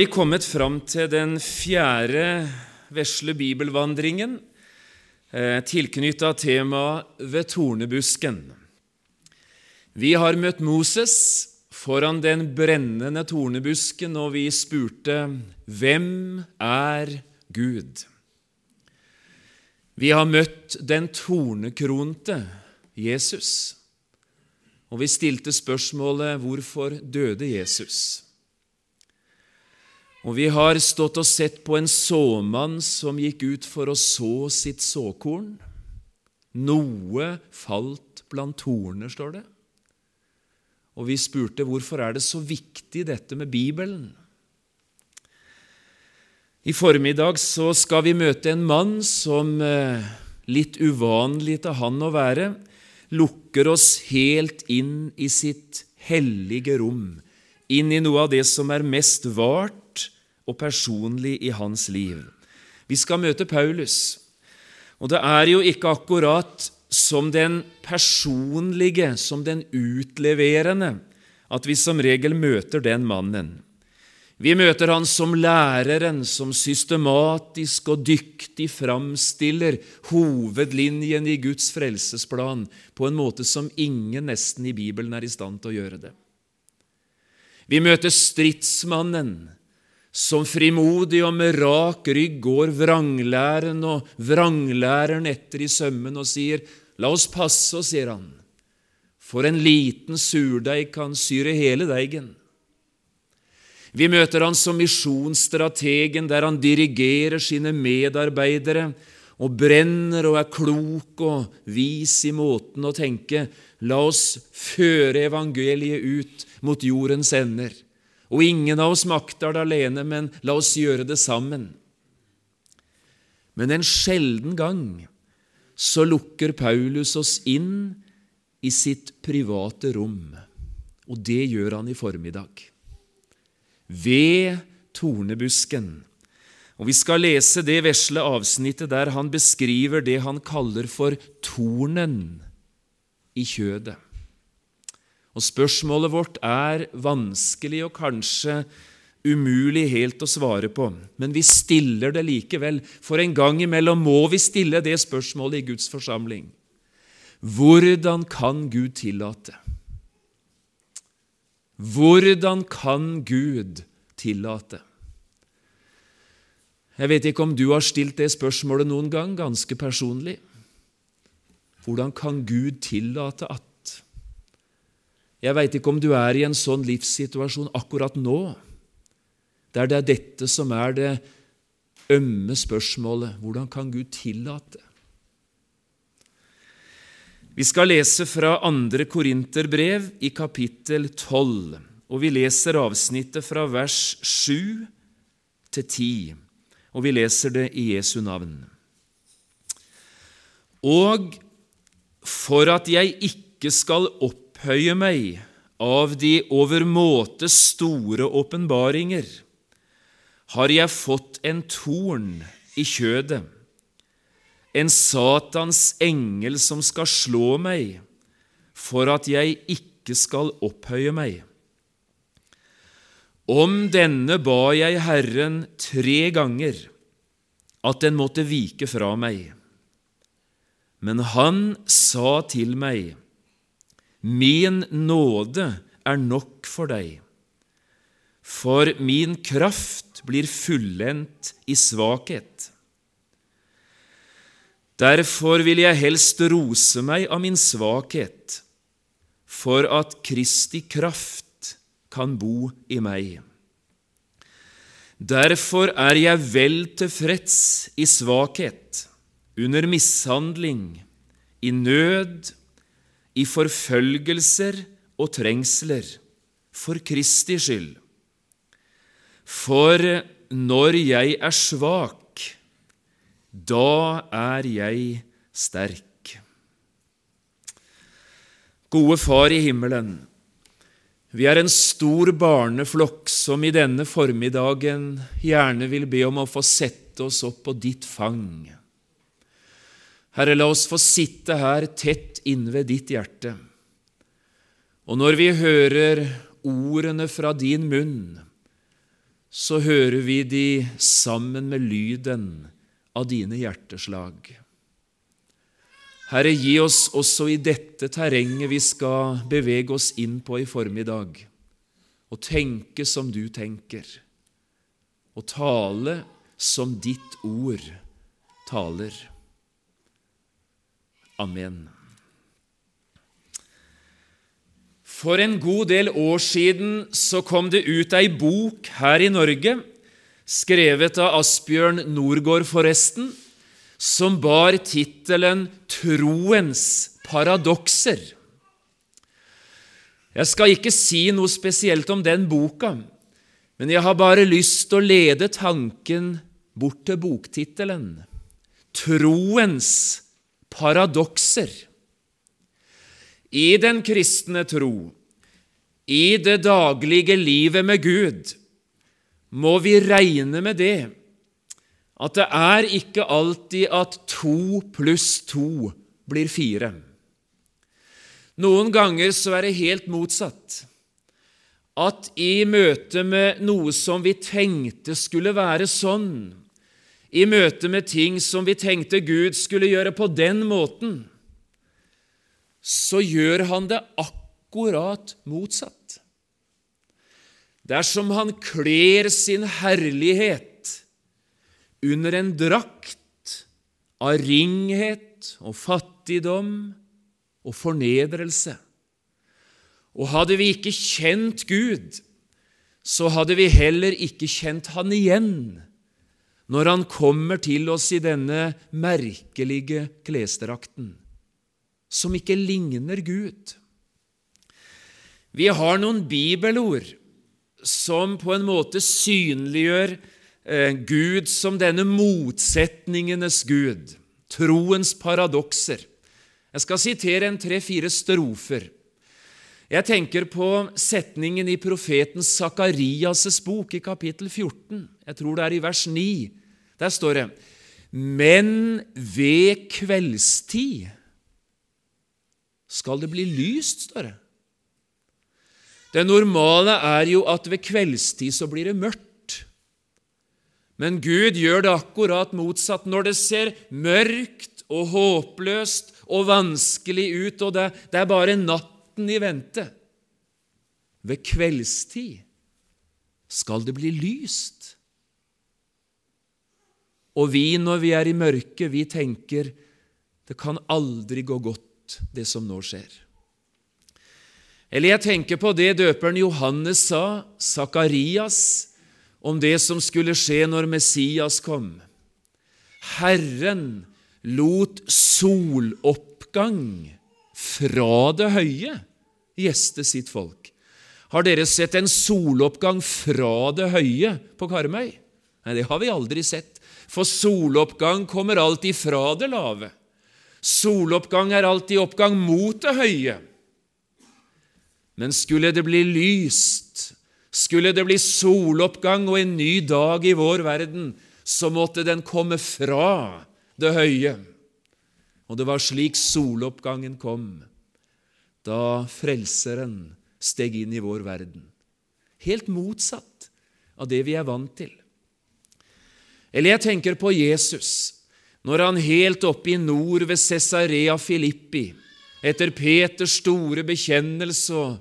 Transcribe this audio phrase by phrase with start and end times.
[0.00, 2.46] Vi er kommet fram til den fjerde
[2.88, 4.38] vesle bibelvandringen,
[5.30, 8.38] eh, tilknytta temaet ved tornebusken.
[9.92, 15.36] Vi har møtt Moses foran den brennende tornebusken, og vi spurte
[15.68, 17.20] Hvem er
[17.52, 18.06] Gud?
[20.00, 22.46] Vi har møtt den tornekronte
[22.96, 23.76] Jesus,
[24.88, 28.29] og vi stilte spørsmålet Hvorfor døde Jesus?
[30.20, 34.50] Og vi har stått og sett på en såmann som gikk ut for å så
[34.52, 35.54] sitt såkorn.
[36.60, 39.44] Noe falt blant torner, står det.
[41.00, 44.10] Og vi spurte hvorfor er det så viktig dette med Bibelen.
[46.68, 50.04] I formiddag så skal vi møte en mann som, eh,
[50.46, 52.56] litt uvanlig til han å være,
[53.10, 57.22] lukker oss helt inn i sitt hellige rom,
[57.70, 59.79] inn i noe av det som er mest vart
[60.50, 62.24] og personlig i hans liv.
[62.90, 64.18] Vi skal møte Paulus,
[64.98, 70.96] og det er jo ikke akkurat som den personlige, som den utleverende,
[71.50, 73.60] at vi som regel møter den mannen.
[74.40, 79.76] Vi møter han som læreren som systematisk og dyktig framstiller
[80.08, 82.64] hovedlinjen i Guds frelsesplan
[82.96, 86.14] på en måte som ingen nesten i Bibelen er i stand til å gjøre det.
[87.68, 89.34] Vi møter stridsmannen
[90.10, 96.64] som frimodig og med rak rygg går vranglæren og vranglæreren etter i sømmen og sier,
[97.00, 98.26] La oss passe oss, sier han,
[99.16, 102.34] for en liten surdeig kan syre hele deigen.
[103.96, 108.90] Vi møter han som misjonsstrategen, der han dirigerer sine medarbeidere
[109.40, 113.46] og brenner og er klok og vis i måten å tenke.
[113.88, 117.72] La oss føre evangeliet ut mot jordens ender.
[118.30, 121.72] Og ingen av oss makter det alene, men la oss gjøre det sammen.
[123.58, 124.84] Men en sjelden gang
[125.74, 127.96] så lukker Paulus oss inn
[128.62, 130.36] i sitt private rom,
[131.10, 132.62] og det gjør han i formiddag.
[133.90, 134.60] Ved
[134.94, 135.90] tornebusken.
[136.80, 142.40] Og Vi skal lese det vesle avsnittet der han beskriver det han kaller for tornen
[143.36, 143.98] i kjødet.
[145.36, 148.64] Og Spørsmålet vårt er vanskelig og kanskje
[149.26, 150.88] umulig helt å svare på,
[151.20, 155.66] men vi stiller det likevel, for en gang imellom må vi stille det spørsmålet i
[155.72, 156.48] Guds forsamling.
[157.40, 159.54] Hvordan kan Gud tillate?
[161.80, 163.84] Hvordan kan Gud
[164.20, 164.82] tillate?
[167.00, 170.36] Jeg vet ikke om du har stilt det spørsmålet noen gang, ganske personlig.
[171.84, 173.64] Hvordan kan Gud tillate at
[175.40, 178.52] jeg veit ikke om du er i en sånn livssituasjon akkurat nå,
[179.72, 181.12] der det er dette som er det
[182.10, 184.82] ømme spørsmålet hvordan kan Gud tillate?
[187.56, 189.04] Vi skal lese fra 2.
[189.10, 194.86] Korinterbrev i kapittel 12, og vi leser avsnittet fra vers 7
[195.74, 196.34] til 10,
[196.94, 198.54] og vi leser det i Jesu navn.
[200.86, 201.34] Og
[202.24, 205.38] for at jeg ikke skal opp opphøye meg
[205.80, 209.24] av de overmåte store åpenbaringer,
[210.52, 212.42] har jeg fått en torn
[212.76, 213.40] i kjødet,
[214.76, 218.02] en Satans engel som skal slå meg,
[218.76, 221.40] for at jeg ikke skal opphøye meg.
[223.48, 226.76] Om denne ba jeg Herren tre ganger,
[227.80, 229.54] at den måtte vike fra meg.
[231.00, 233.16] Men han sa til meg,
[234.20, 235.66] Min nåde
[236.04, 237.20] er nok for deg,
[238.44, 242.68] for min kraft blir fullendt i svakhet.
[245.00, 248.60] Derfor vil jeg helst rose meg av min svakhet,
[249.48, 251.78] for at Kristi kraft
[252.12, 253.38] kan bo i meg.
[255.20, 257.56] Derfor er jeg vel tilfreds
[257.96, 259.06] i svakhet,
[259.60, 261.00] under mishandling,
[261.60, 262.52] i nød
[263.38, 264.78] i forfølgelser
[265.20, 266.06] og trengsler
[266.74, 267.94] for Kristi skyld.
[269.44, 269.98] For
[270.50, 272.42] når jeg er svak,
[273.50, 275.22] da er jeg
[275.52, 276.06] sterk.
[278.90, 280.16] Gode Far i himmelen,
[281.30, 285.12] vi er en stor barneflokk som i denne formiddagen
[285.44, 288.66] gjerne vil be om å få sette oss opp på ditt fang.
[290.38, 293.56] Herre, la oss få sitte her tett innved ditt hjerte.
[295.10, 296.22] Og når vi hører
[296.62, 298.38] ordene fra din munn,
[299.50, 300.66] så hører vi de
[301.02, 302.44] sammen med lyden
[303.18, 304.52] av dine hjerteslag.
[306.30, 311.40] Herre, gi oss også i dette terrenget vi skal bevege oss inn på i formiddag,
[312.30, 314.06] å tenke som du tenker,
[315.34, 316.20] og tale
[316.54, 317.82] som ditt ord
[318.70, 319.10] taler.
[321.40, 321.88] Amen.
[325.20, 329.78] For en god del år siden så kom det ut ei bok her i Norge,
[330.48, 333.30] skrevet av Asbjørn Norgård, forresten,
[334.00, 336.82] som bar tittelen 'Troens
[337.26, 338.32] paradokser'.
[340.30, 342.94] Jeg skal ikke si noe spesielt om den boka,
[343.76, 346.40] men jeg har bare lyst til å lede tanken
[346.72, 348.24] bort til boktittelen
[348.94, 350.29] 'Troens
[350.70, 351.86] paradokser'.
[353.50, 355.10] I den kristne tro,
[356.06, 358.54] i det daglige livet med Gud,
[359.50, 361.10] må vi regne med det
[362.20, 365.90] at det er ikke alltid at to pluss to
[366.28, 366.92] blir fire.
[368.60, 370.82] Noen ganger så er det helt motsatt.
[371.96, 376.52] At i møte med noe som vi tenkte skulle være sånn,
[377.30, 381.22] i møte med ting som vi tenkte Gud skulle gjøre på den måten,
[382.80, 386.18] så gjør han det akkurat motsatt.
[387.86, 390.90] Dersom han kler sin herlighet
[392.06, 393.18] under en drakt
[394.22, 396.72] av ringhet og fattigdom
[397.66, 398.76] og fornedrelse.
[400.16, 402.20] Og hadde vi ikke kjent Gud,
[403.06, 405.80] så hadde vi heller ikke kjent Han igjen
[406.70, 411.16] når Han kommer til oss i denne merkelige klesdrakten,
[412.10, 413.74] som ikke ligner Gud.
[415.50, 417.08] Vi har noen bibelord
[417.82, 420.14] som på en måte synliggjør
[420.70, 424.12] Eh, Gud som denne motsetningenes Gud,
[424.52, 426.04] troens paradokser.
[426.70, 428.90] Jeg skal sitere en tre-fire strofer.
[429.90, 435.08] Jeg tenker på setningen i profeten Sakarias' bok i kapittel 14.
[435.26, 436.28] Jeg tror det er i vers 9.
[437.00, 437.46] Der står det
[438.12, 441.08] Men ved kveldstid
[442.90, 444.36] skal det bli lyst, står det.
[446.10, 449.60] Det normale er jo at ved kveldstid så blir det mørkt.
[450.98, 453.06] Men Gud gjør det akkurat motsatt.
[453.06, 459.30] Når det ser mørkt og håpløst og vanskelig ut, og det, det er bare natten
[459.30, 459.86] i vente
[461.22, 462.40] Ved kveldstid
[463.50, 464.79] skal det bli lyst.
[467.38, 469.70] Og vi, når vi er i mørket, vi tenker
[470.50, 473.10] det kan aldri gå godt, det som nå skjer.
[474.90, 478.90] Eller jeg tenker på det døperen Johannes sa, Sakarias,
[479.40, 481.92] om det som skulle skje når Messias kom.
[483.20, 484.04] Herren
[484.42, 486.82] lot soloppgang
[487.54, 488.98] fra det høye
[489.60, 490.72] gjeste sitt folk.
[491.30, 495.12] Har dere sett en soloppgang fra det høye på Karmøy?
[495.60, 496.79] Nei, det har vi aldri sett,
[497.10, 499.90] for soloppgang kommer alltid fra det lave.
[500.60, 503.38] Soloppgang er alltid oppgang mot det høye.
[505.18, 507.10] Men skulle det bli lyst
[507.50, 511.10] skulle det bli soloppgang og en ny dag i vår verden,
[511.42, 513.42] så måtte den komme fra
[513.80, 514.36] det høye.
[515.50, 517.64] Og det var slik soloppgangen kom,
[518.62, 521.66] da Frelseren steg inn i vår verden.
[522.46, 523.50] Helt motsatt
[524.00, 524.92] av det vi er vant til.
[526.52, 528.20] Eller jeg tenker på Jesus.
[528.66, 531.90] Når han helt oppe i nord ved Cesarea Filippi,
[532.42, 534.98] etter Peters store bekjennelse og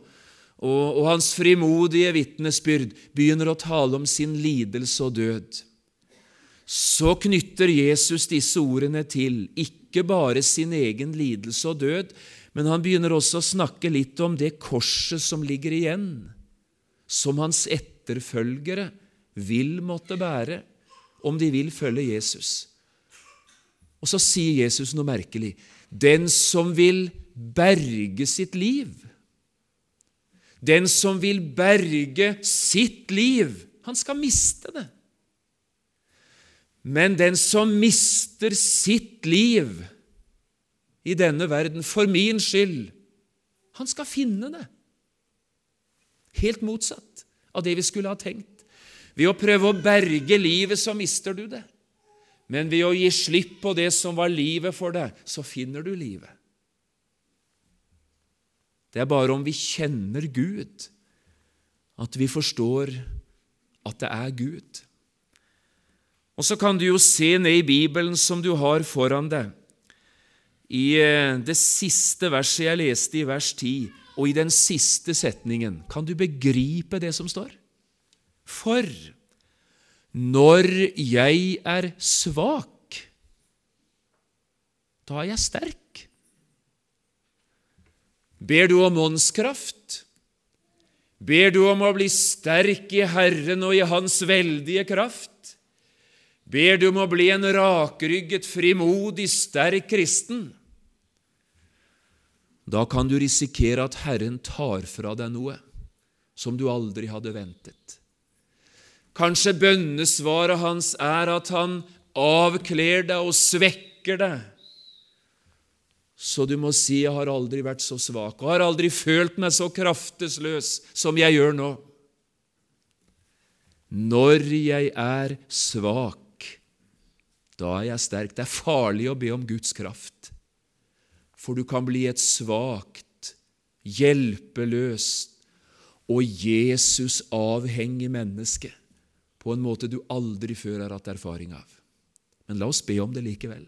[0.60, 5.62] og, og hans frimodige vitnesbyrd begynner å tale om sin lidelse og død,
[6.70, 12.12] så knytter Jesus disse ordene til ikke bare sin egen lidelse og død,
[12.54, 16.10] men han begynner også å snakke litt om det korset som ligger igjen,
[17.10, 18.90] som hans etterfølgere
[19.40, 20.60] vil måtte bære
[21.26, 22.68] om de vil følge Jesus.
[24.00, 25.56] Og så sier Jesus noe merkelig.
[25.90, 28.92] Den som vil berge sitt liv,
[30.60, 33.54] den som vil berge sitt liv,
[33.88, 34.86] han skal miste det.
[36.84, 39.72] Men den som mister sitt liv
[41.08, 42.90] i denne verden for min skyld,
[43.80, 44.66] han skal finne det.
[46.40, 48.49] Helt motsatt av det vi skulle ha tenkt.
[49.20, 51.66] Ved å prøve å berge livet, så mister du det.
[52.50, 55.92] Men ved å gi slipp på det som var livet for deg, så finner du
[55.92, 56.32] livet.
[58.90, 60.88] Det er bare om vi kjenner Gud,
[62.00, 62.96] at vi forstår
[63.86, 64.82] at det er Gud.
[66.40, 69.52] Og så kan du jo se ned i Bibelen som du har foran deg.
[70.72, 75.84] I eh, det siste verset jeg leste, i vers 10, og i den siste setningen,
[75.92, 77.59] kan du begripe det som står?
[78.50, 78.86] For
[80.18, 82.98] når jeg er svak,
[85.06, 86.06] da er jeg sterk.
[88.40, 90.04] Ber du om åndskraft?
[91.20, 95.58] Ber du om å bli sterk i Herren og i Hans veldige kraft?
[96.50, 100.48] Ber du om å bli en rakrygget, frimodig, sterk kristen?
[102.70, 105.58] Da kan du risikere at Herren tar fra deg noe
[106.38, 107.99] som du aldri hadde ventet.
[109.20, 111.82] Kanskje bønnesvaret hans er at han
[112.16, 114.40] avkler deg og svekker deg
[116.20, 119.54] så du må si 'Jeg har aldri vært så svak' og har aldri følt meg
[119.56, 121.70] så kraftesløs som jeg gjør nå.
[123.90, 126.60] Når jeg er svak,
[127.56, 128.36] da er jeg sterk.
[128.36, 130.34] Det er farlig å be om Guds kraft,
[131.40, 133.34] for du kan bli et svakt,
[133.88, 135.40] hjelpeløst
[136.10, 138.74] og Jesus-avhengig menneske
[139.40, 141.68] på en måte du aldri før har hatt erfaring av.
[142.50, 143.68] Men la oss be om det likevel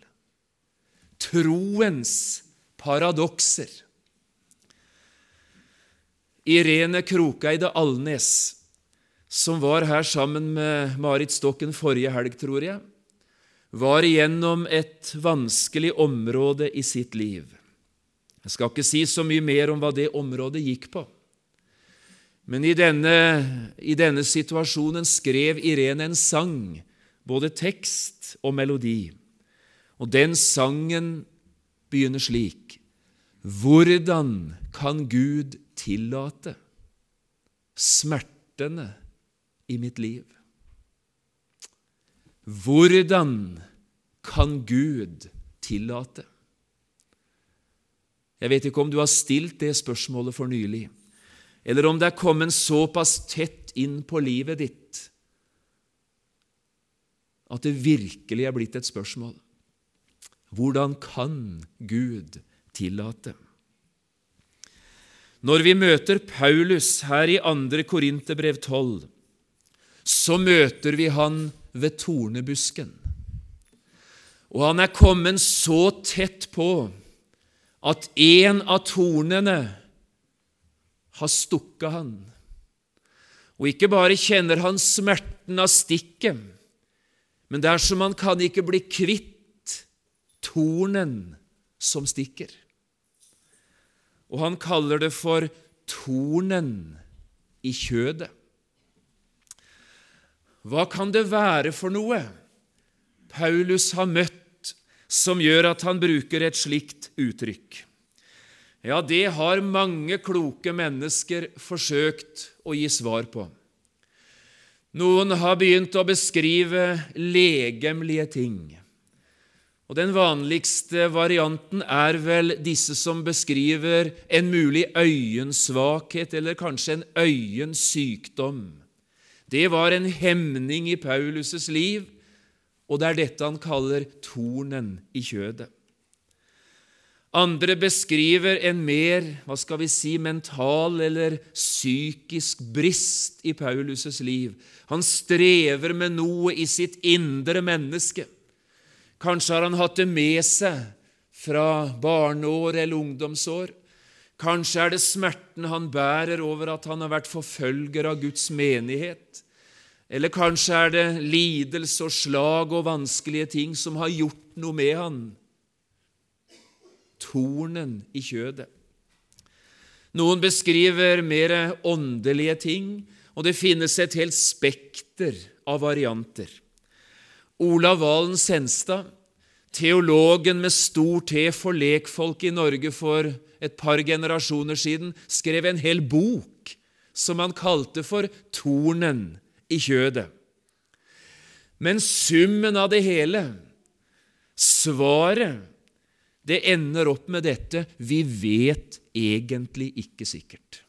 [1.22, 2.44] troens
[2.78, 3.70] paradokser.
[6.46, 8.56] Irene Krokeide Alnes,
[9.30, 12.82] som var her sammen med Marit Stokken forrige helg, tror jeg,
[13.72, 17.46] var igjennom et vanskelig område i sitt liv.
[18.42, 21.06] Jeg skal ikke si så mye mer om hva det området gikk på.
[22.52, 23.16] Men i denne,
[23.80, 26.82] i denne situasjonen skrev Irene en sang,
[27.24, 29.14] både tekst og melodi.
[30.02, 31.22] Og den sangen
[31.92, 32.80] begynner slik
[33.42, 36.54] Hvordan kan Gud tillate
[37.74, 38.92] smertene
[39.72, 40.26] i mitt liv?
[42.46, 43.62] Hvordan
[44.26, 45.30] kan Gud
[45.64, 46.28] tillate?
[48.42, 50.90] Jeg vet ikke om du har stilt det spørsmålet for nylig,
[51.64, 55.08] eller om det er kommet såpass tett inn på livet ditt
[57.52, 59.34] at det virkelig er blitt et spørsmål.
[60.56, 62.40] Hvordan kan Gud
[62.76, 63.34] tillate?
[65.42, 67.84] Når vi møter Paulus her i 2.
[67.90, 69.08] Korinterbrev 12,
[70.06, 72.92] så møter vi han ved tornebusken.
[74.52, 76.92] Og han er kommet så tett på
[77.82, 79.60] at en av tornene
[81.22, 82.14] har stukket han.
[83.62, 86.40] Og ikke bare kjenner han smerten av stikket,
[87.52, 89.76] men det er som han kan ikke bli kvitt
[90.42, 91.36] tornen
[91.82, 92.50] som stikker.
[94.32, 95.46] Og han kaller det for
[95.90, 96.96] tornen
[97.62, 98.32] i kjødet.
[100.62, 102.20] Hva kan det være for noe
[103.32, 104.74] Paulus har møtt
[105.12, 107.82] som gjør at han bruker et slikt uttrykk?
[108.82, 113.46] Ja, det har mange kloke mennesker forsøkt å gi svar på.
[114.98, 118.58] Noen har begynt å beskrive legemlige ting.
[119.92, 127.04] Og Den vanligste varianten er vel disse som beskriver en mulig øyensvakhet eller kanskje en
[127.20, 128.62] øyensykdom.
[129.52, 132.08] Det var en hemning i Paulus' liv,
[132.88, 135.68] og det er dette han kaller tornen i kjødet.
[137.32, 144.58] Andre beskriver en mer hva skal vi si, mental eller psykisk brist i Paulus' liv.
[144.92, 148.28] Han strever med noe i sitt indre menneske.
[149.22, 150.82] Kanskje har han hatt det med seg
[151.32, 153.72] fra barneår eller ungdomsår.
[154.42, 159.44] Kanskje er det smerten han bærer over at han har vært forfølger av Guds menighet.
[160.12, 164.98] Eller kanskje er det lidelse og slag og vanskelige ting som har gjort noe med
[165.00, 165.22] han.
[167.22, 168.68] Tornen i kjødet.
[170.18, 171.54] Noen beskriver mer
[171.88, 172.88] åndelige ting,
[173.38, 175.38] og det finnes et helt spekter
[175.70, 176.50] av varianter.
[177.62, 179.08] Olav Valen Senstad,
[179.72, 183.30] teologen med stor T for lekfolk i Norge for
[183.62, 186.76] et par generasjoner siden, skrev en hel bok
[187.16, 189.40] som han kalte for Tornen
[189.72, 190.28] i kjødet.
[191.82, 193.46] Men summen av det hele,
[194.60, 195.71] svaret,
[196.48, 200.82] det ender opp med dette vi vet egentlig ikke sikkert.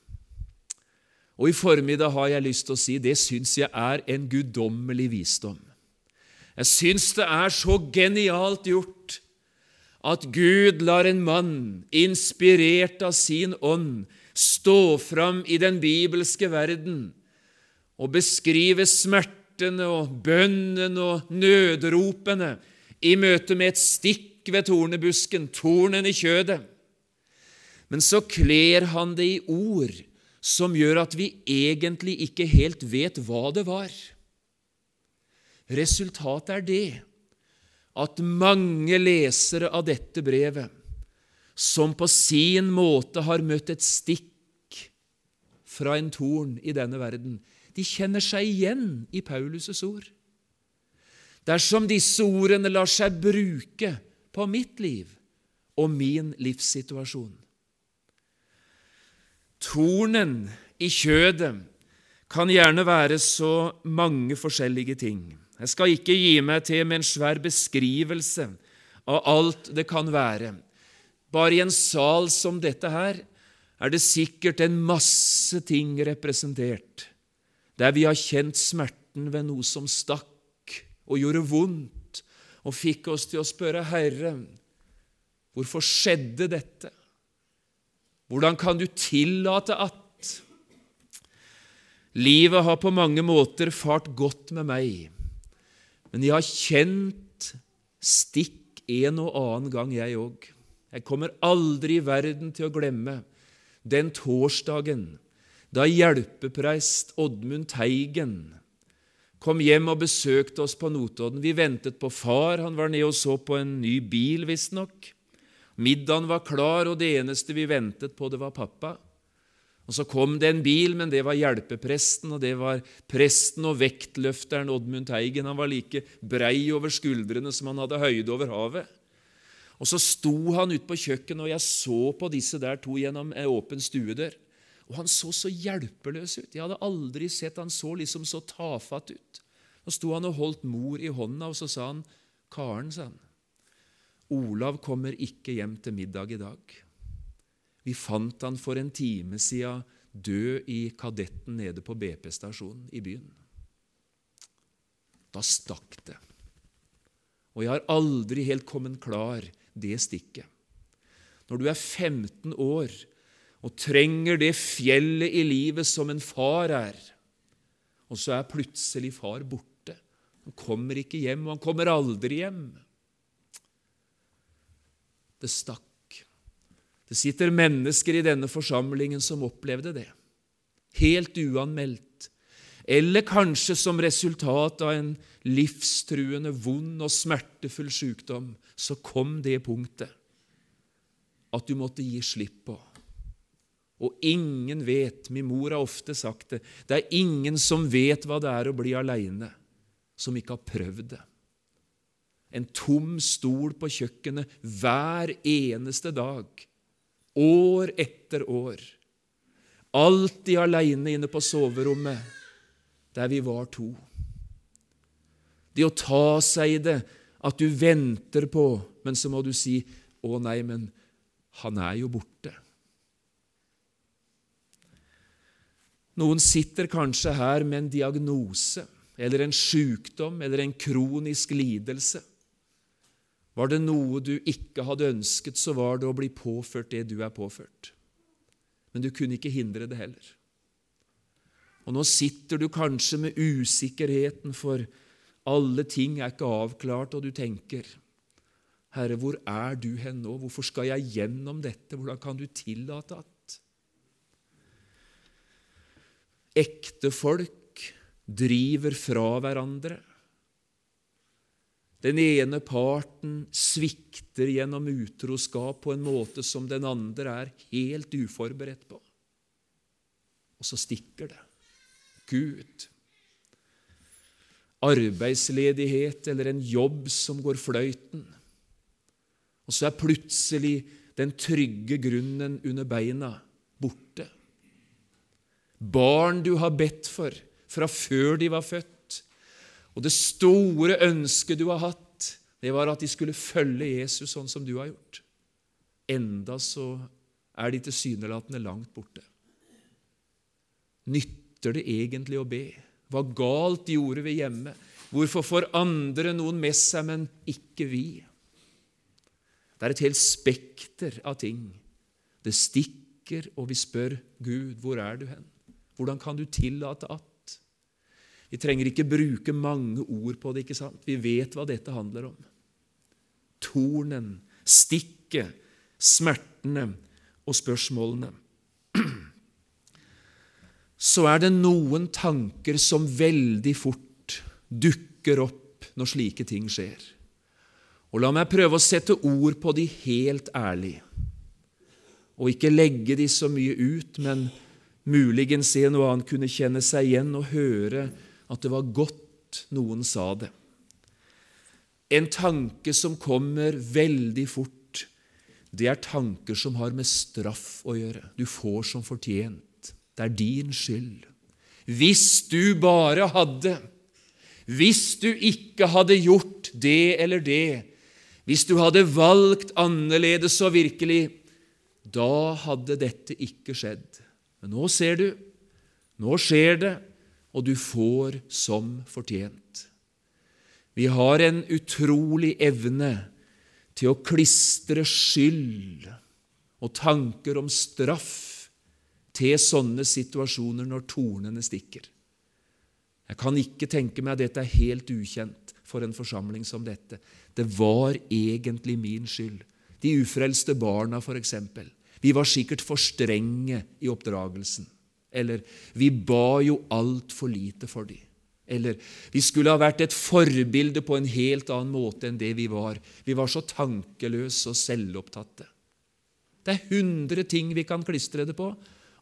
[1.41, 5.09] Og I formiddag har jeg lyst til å si det syns jeg er en guddommelig
[5.13, 5.59] visdom.
[6.57, 9.19] Jeg syns det er så genialt gjort
[10.03, 11.55] at Gud lar en mann,
[11.95, 14.05] inspirert av sin ånd,
[14.35, 17.13] stå fram i den bibelske verden
[18.01, 22.57] og beskrive smertene og bønnen og nødropene
[23.05, 26.63] i møte med et stikk ved tornebusken, tornen i kjødet.
[27.93, 29.93] Men så kler han det i ord
[30.43, 33.93] som gjør at vi egentlig ikke helt vet hva det var.
[35.71, 36.87] Resultatet er det
[38.03, 40.71] at mange lesere av dette brevet,
[41.55, 44.81] som på sin måte har møtt et stikk
[45.69, 47.39] fra en torn i denne verden,
[47.73, 50.05] de kjenner seg igjen i Paulus' ord.
[51.49, 53.95] Dersom disse ordene lar seg bruke
[54.33, 55.11] på mitt liv
[55.79, 57.33] og min livssituasjon.
[59.63, 60.51] Tornen
[60.83, 61.55] i kjødet
[62.33, 65.21] kan gjerne være så mange forskjellige ting.
[65.61, 68.49] Jeg skal ikke gi meg til med en svær beskrivelse
[69.07, 70.55] av alt det kan være.
[71.33, 73.21] Bare i en sal som dette her
[73.83, 77.09] er det sikkert en masse ting representert,
[77.79, 80.29] der vi har kjent smerten ved noe som stakk
[81.07, 82.02] og gjorde vondt,
[82.63, 84.37] og fikk oss til å spørre Herre,
[85.53, 86.93] hvorfor skjedde dette?
[88.33, 89.99] Hvordan kan du tillate at
[92.13, 95.09] Livet har på mange måter fart godt med meg.
[96.13, 97.47] Men jeg har kjent
[98.05, 100.51] stikk en og annen gang, jeg òg.
[100.93, 103.23] Jeg kommer aldri i verden til å glemme
[103.83, 105.15] den torsdagen
[105.73, 108.53] da hjelpepreist Oddmund Teigen
[109.43, 111.43] kom hjem og besøkte oss på Notodden.
[111.43, 115.11] Vi ventet på far, han var nede og så på en ny bil, visstnok.
[115.83, 118.97] Middagen var klar, og det eneste vi ventet på, det var pappa.
[119.89, 123.81] Og Så kom det en bil, men det var hjelpepresten, og det var presten og
[123.81, 125.49] vektløfteren Oddmund Teigen.
[125.51, 128.87] Han var like brei over skuldrene som han hadde høyde over havet.
[129.83, 133.35] Og Så sto han ute på kjøkkenet, og jeg så på disse der to gjennom
[133.35, 134.37] en åpen stuedør.
[134.93, 136.53] Og han så så hjelpeløs ut.
[136.53, 139.41] Jeg hadde aldri sett han så liksom så tafatt ut.
[139.87, 142.05] Så sto han og holdt mor i hånda, og så sa han,
[142.53, 143.19] 'Karen', sa han,
[144.29, 146.77] 'Olav kommer ikke hjem til middag i dag.'
[147.83, 153.33] Vi fant han for en time siden død i Kadetten nede på BP-stasjonen i byen.
[155.33, 156.19] Da stakk det.
[157.57, 159.43] Og jeg har aldri helt kommet klar
[159.75, 160.47] det stikket.
[161.49, 162.93] Når du er 15 år
[163.63, 166.97] og trenger det fjellet i livet som en far er,
[168.11, 169.95] og så er plutselig far borte.
[170.43, 172.65] Han kommer ikke hjem, og han kommer aldri hjem.
[175.41, 176.19] Det stakk.
[177.09, 180.09] Det sitter mennesker i denne forsamlingen som opplevde det,
[180.99, 182.31] helt uanmeldt,
[182.83, 185.13] eller kanskje som resultat av en
[185.47, 190.11] livstruende, vond og smertefull sykdom, så kom det punktet
[191.53, 192.79] at du måtte gi slipp på.
[194.03, 198.41] Og ingen vet, min mor har ofte sagt det, det er ingen som vet hva
[198.43, 199.53] det er å bli aleine,
[200.19, 201.23] som ikke har prøvd det.
[202.53, 206.67] En tom stol på kjøkkenet hver eneste dag
[207.39, 208.83] år etter år.
[209.97, 212.19] Alltid aleine inne på soverommet,
[213.13, 213.91] der vi var to.
[215.73, 216.99] Det å ta seg i det,
[217.43, 218.67] at du venter på,
[219.05, 219.83] men så må du si
[220.23, 220.91] 'Å nei, men
[221.63, 222.62] han er jo borte'.
[226.21, 228.85] Noen sitter kanskje her med en diagnose
[229.17, 232.21] eller en sykdom eller en kronisk lidelse.
[233.57, 237.19] Var det noe du ikke hadde ønsket, så var det å bli påført det du
[237.25, 237.93] er påført.
[238.93, 240.25] Men du kunne ikke hindre det heller.
[241.85, 244.85] Og nå sitter du kanskje med usikkerheten, for
[245.49, 247.89] alle ting er ikke avklart, og du tenker
[248.93, 250.35] Herre, hvor er du hen nå?
[250.43, 251.97] Hvorfor skal jeg gjennom dette?
[251.97, 253.29] Hvordan kan du tillate at
[256.59, 257.85] Ekte folk
[258.27, 259.99] driver fra hverandre.
[262.03, 268.89] Den ene parten svikter gjennom utroskap på en måte som den andre er helt uforberedt
[268.91, 268.99] på.
[270.59, 271.43] Og så stikker det.
[272.31, 272.89] Gud.
[274.83, 278.25] Arbeidsledighet eller en jobb som går fløyten.
[279.71, 280.77] Og så er plutselig
[281.19, 283.31] den trygge grunnen under beina
[283.79, 284.27] borte.
[285.83, 287.35] Barn du har bedt for
[287.73, 289.23] fra før de var født,
[289.97, 292.29] og det store ønsket du har hatt,
[292.63, 295.23] det var at de skulle følge Jesus sånn som du har gjort.
[296.13, 296.95] Enda så
[297.59, 299.25] er de tilsynelatende langt borte.
[301.11, 302.65] Nytter det egentlig å be?
[303.13, 304.75] Hva galt gjorde vi hjemme?
[305.13, 308.07] Hvorfor får andre noen med seg, men ikke vi?
[309.77, 311.67] Det er et helt spekter av ting.
[312.47, 315.45] Det stikker, og vi spør Gud, hvor er du hen?
[316.03, 317.57] Hvordan kan du tillate at?
[318.53, 320.67] Vi trenger ikke bruke mange ord på det.
[320.67, 321.01] ikke sant?
[321.07, 322.37] Vi vet hva dette handler om.
[323.63, 324.35] Tornen,
[324.67, 325.55] stikket,
[325.97, 326.91] smertene
[327.47, 328.33] og spørsmålene.
[331.03, 334.37] Så er det noen tanker som veldig fort
[334.69, 337.01] dukker opp når slike ting skjer.
[338.13, 340.99] Og la meg prøve å sette ord på de helt ærlig,
[342.37, 344.47] og ikke legge de så mye ut, men
[345.09, 348.09] muligens en og annen kunne kjenne seg igjen og høre
[348.53, 350.51] at det var godt noen sa det.
[352.13, 355.07] En tanke som kommer veldig fort,
[355.73, 358.27] det er tanker som har med straff å gjøre.
[358.37, 359.95] Du får som fortjent.
[360.13, 361.25] Det er din skyld.
[361.89, 363.79] Hvis du bare hadde
[364.63, 367.83] Hvis du ikke hadde gjort det eller det,
[368.47, 371.33] hvis du hadde valgt annerledes og virkelig,
[372.07, 374.21] da hadde dette ikke skjedd.
[374.63, 375.29] Men nå ser du,
[376.23, 376.93] nå skjer det,
[377.53, 379.87] og du får som fortjent.
[380.97, 383.13] Vi har en utrolig evne
[383.97, 386.09] til å klistre skyld
[386.83, 388.33] og tanker om straff
[389.37, 392.05] til sånne situasjoner når tornene stikker.
[393.33, 397.19] Jeg kan ikke tenke meg at dette er helt ukjent for en forsamling som dette.
[397.57, 399.63] Det var egentlig min skyld.
[400.03, 401.87] De ufrelste barna, for eksempel.
[402.23, 404.87] Vi var sikkert for strenge i oppdragelsen.
[405.33, 405.63] Eller
[405.99, 408.21] vi ba jo altfor lite for dem.
[408.73, 408.97] Eller
[409.33, 413.01] vi skulle ha vært et forbilde på en helt annen måte enn det vi var.
[413.27, 415.67] Vi var så tankeløse og selvopptatte.
[416.63, 418.69] Det er hundre ting vi kan klistre det på,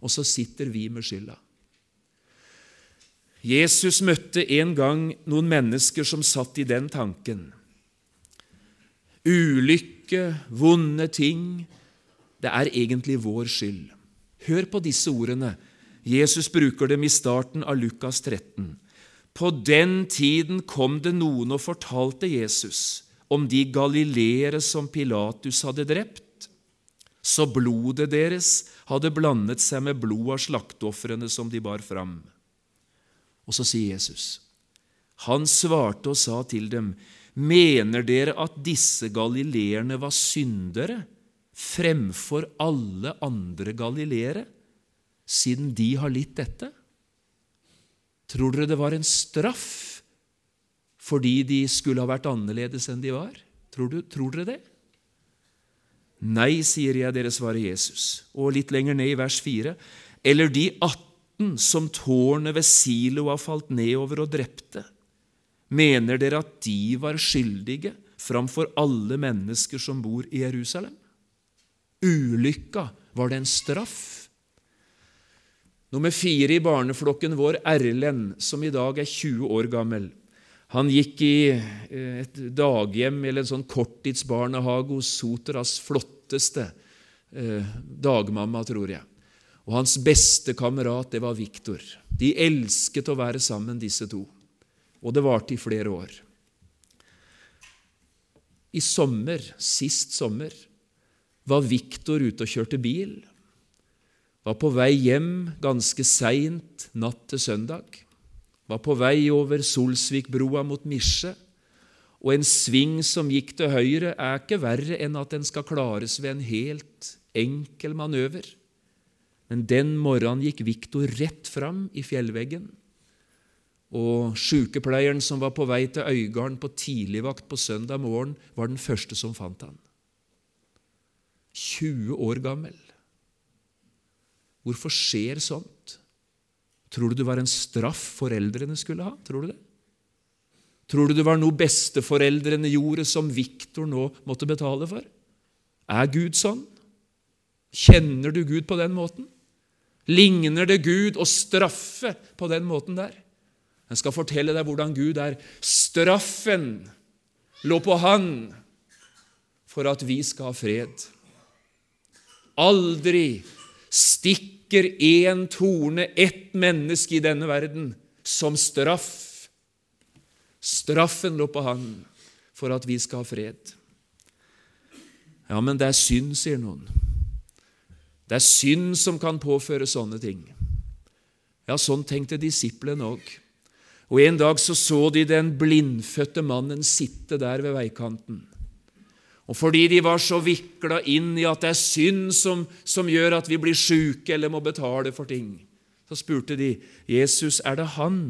[0.01, 1.39] og så sitter vi med skylda.
[3.41, 7.47] Jesus møtte en gang noen mennesker som satt i den tanken.
[9.25, 11.65] Ulykke, vonde ting,
[12.41, 13.91] det er egentlig vår skyld.
[14.47, 15.55] Hør på disse ordene.
[16.07, 18.73] Jesus bruker dem i starten av Lukas 13.
[19.37, 25.87] På den tiden kom det noen og fortalte Jesus om de galileere som Pilatus hadde
[25.87, 26.49] drept,
[27.23, 32.19] så blodet deres hadde blandet seg med blod av slakteofrene som de bar fram.
[33.47, 34.41] Og så sier Jesus,
[35.29, 36.95] han svarte og sa til dem,
[37.37, 41.03] mener dere at disse galileerne var syndere?
[41.61, 44.45] Fremfor alle andre galileere,
[45.31, 46.71] siden de har litt dette?
[48.31, 49.69] Tror dere det var en straff
[51.01, 53.33] fordi de skulle ha vært annerledes enn de var?
[53.73, 54.59] Tror, du, tror dere det?
[56.21, 58.27] Nei, sier jeg dere, svarer Jesus.
[58.37, 59.73] Og litt lenger ned i vers 4.
[60.23, 64.85] Eller de 18 som tårnet ved Silo har falt nedover og drepte.
[65.73, 70.95] Mener dere at de var skyldige framfor alle mennesker som bor i Jerusalem?
[72.01, 74.29] Ulykka, var det en straff?
[75.91, 80.07] Nummer fire i barneflokken vår, Erlend, som i dag er 20 år gammel.
[80.71, 86.69] Han gikk i eh, et daghjem eller en sånn korttidsbarnehage hos Soteras flotteste
[87.35, 89.03] eh, dagmamma, tror jeg.
[89.67, 91.83] Og hans beste kamerat, det var Viktor.
[92.07, 94.23] De elsket å være sammen, disse to.
[95.03, 96.15] Og det varte i flere år.
[98.71, 100.55] I sommer, sist sommer,
[101.51, 103.19] var Viktor ute og kjørte bil.
[104.47, 107.85] Var på vei hjem ganske seint natt til søndag.
[108.71, 111.35] Var på vei over Solsvikbrua mot Misje.
[112.21, 116.19] Og en sving som gikk til høyre, er ikke verre enn at den skal klares
[116.21, 118.45] ved en helt enkel manøver.
[119.51, 122.69] Men den morgenen gikk Viktor rett fram i fjellveggen.
[123.91, 128.79] Og sykepleieren som var på vei til Øygarden på tidligvakt på søndag morgen, var den
[128.79, 129.79] første som fant han.
[131.57, 132.77] 20 år gammel.
[134.67, 135.97] Hvorfor skjer sånt?
[136.91, 139.15] Tror du det var en straff foreldrene skulle ha?
[139.27, 139.59] Tror du det?
[140.91, 145.05] Tror du det var noe besteforeldrene gjorde som Viktor nå måtte betale for?
[145.91, 146.65] Er Gud sånn?
[147.71, 149.29] Kjenner du Gud på den måten?
[150.11, 153.15] Ligner det Gud å straffe på den måten der?
[153.91, 155.37] Jeg skal fortelle deg hvordan Gud er.
[155.63, 156.67] Straffen
[157.67, 158.27] lå på Han
[159.71, 161.07] for at vi skal ha fred.
[162.59, 163.43] Aldri
[163.91, 169.49] stikker én torne ett menneske i denne verden som straff.
[170.61, 171.85] Straffen lå på han
[172.55, 173.75] for at vi skal ha fred.
[175.51, 176.85] Ja, men det er synd, sier noen.
[178.31, 180.45] Det er synd som kan påføre sånne ting.
[181.67, 183.25] Ja, sånn tenkte disiplene òg.
[184.11, 188.43] Og En dag så, så de den blindfødte mannen sitte der ved veikanten.
[189.51, 193.41] Og fordi de var så vikla inn i at det er synd som, som gjør
[193.41, 195.57] at vi blir sjuke eller må betale for ting,
[196.07, 196.77] så spurte de
[197.11, 198.21] Jesus, er det han?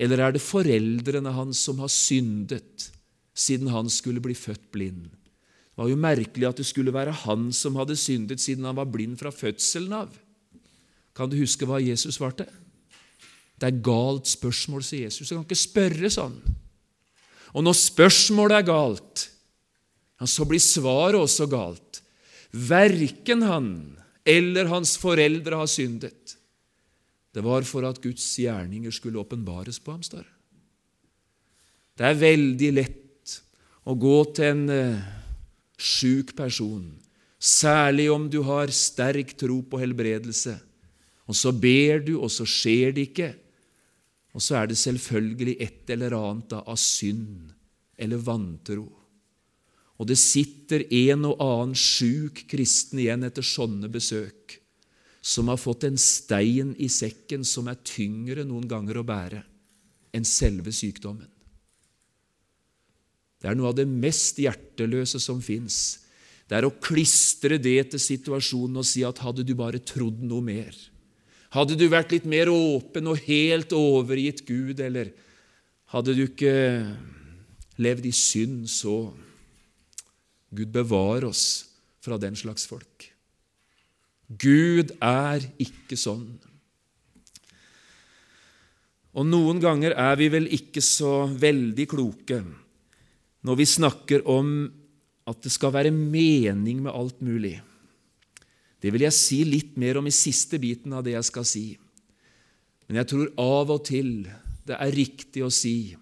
[0.00, 2.88] Eller er det foreldrene hans som har syndet
[3.36, 5.04] siden han skulle bli født blind?
[5.08, 8.88] Det var jo merkelig at det skulle være han som hadde syndet siden han var
[8.88, 10.12] blind fra fødselen av.
[11.16, 12.48] Kan du huske hva Jesus svarte?
[13.56, 15.28] Det er galt spørsmål, sier Jesus.
[15.28, 16.36] Du kan ikke spørre sånn.
[17.56, 19.30] Og når spørsmålet er galt,
[20.24, 22.00] så blir svaret også galt.
[22.56, 23.68] Verken han
[24.26, 26.36] eller hans foreldre har syndet.
[27.36, 30.32] Det var for at Guds gjerninger skulle åpenbares på ham, står det.
[32.00, 33.36] Er veldig lett
[33.84, 35.04] å gå til en uh,
[35.76, 36.84] sjuk person,
[37.36, 40.56] særlig om du har sterk tro på helbredelse.
[41.28, 43.30] Og så ber du, og så skjer det ikke.
[44.36, 47.52] Og så er det selvfølgelig et eller annet av synd
[47.96, 48.88] eller vantro.
[49.96, 54.58] Og det sitter en og annen sjuk kristen igjen etter sånne besøk
[55.26, 59.40] som har fått en stein i sekken som er tyngre noen ganger å bære
[60.14, 61.28] enn selve sykdommen.
[63.42, 66.06] Det er noe av det mest hjerteløse som fins.
[66.46, 70.44] Det er å klistre det til situasjonen og si at hadde du bare trodd noe
[70.44, 70.76] mer,
[71.56, 75.10] hadde du vært litt mer åpen og helt overgitt Gud, eller
[75.94, 76.54] hadde du ikke
[77.82, 79.10] levd i synd, så
[80.56, 81.66] Gud bevare oss
[82.02, 83.10] fra den slags folk.
[84.26, 86.26] Gud er ikke sånn.
[89.16, 92.42] Og noen ganger er vi vel ikke så veldig kloke
[93.46, 94.50] når vi snakker om
[95.26, 97.54] at det skal være mening med alt mulig.
[98.82, 101.66] Det vil jeg si litt mer om i siste biten av det jeg skal si.
[102.86, 104.10] Men jeg tror av og til
[104.66, 105.94] det er riktig å si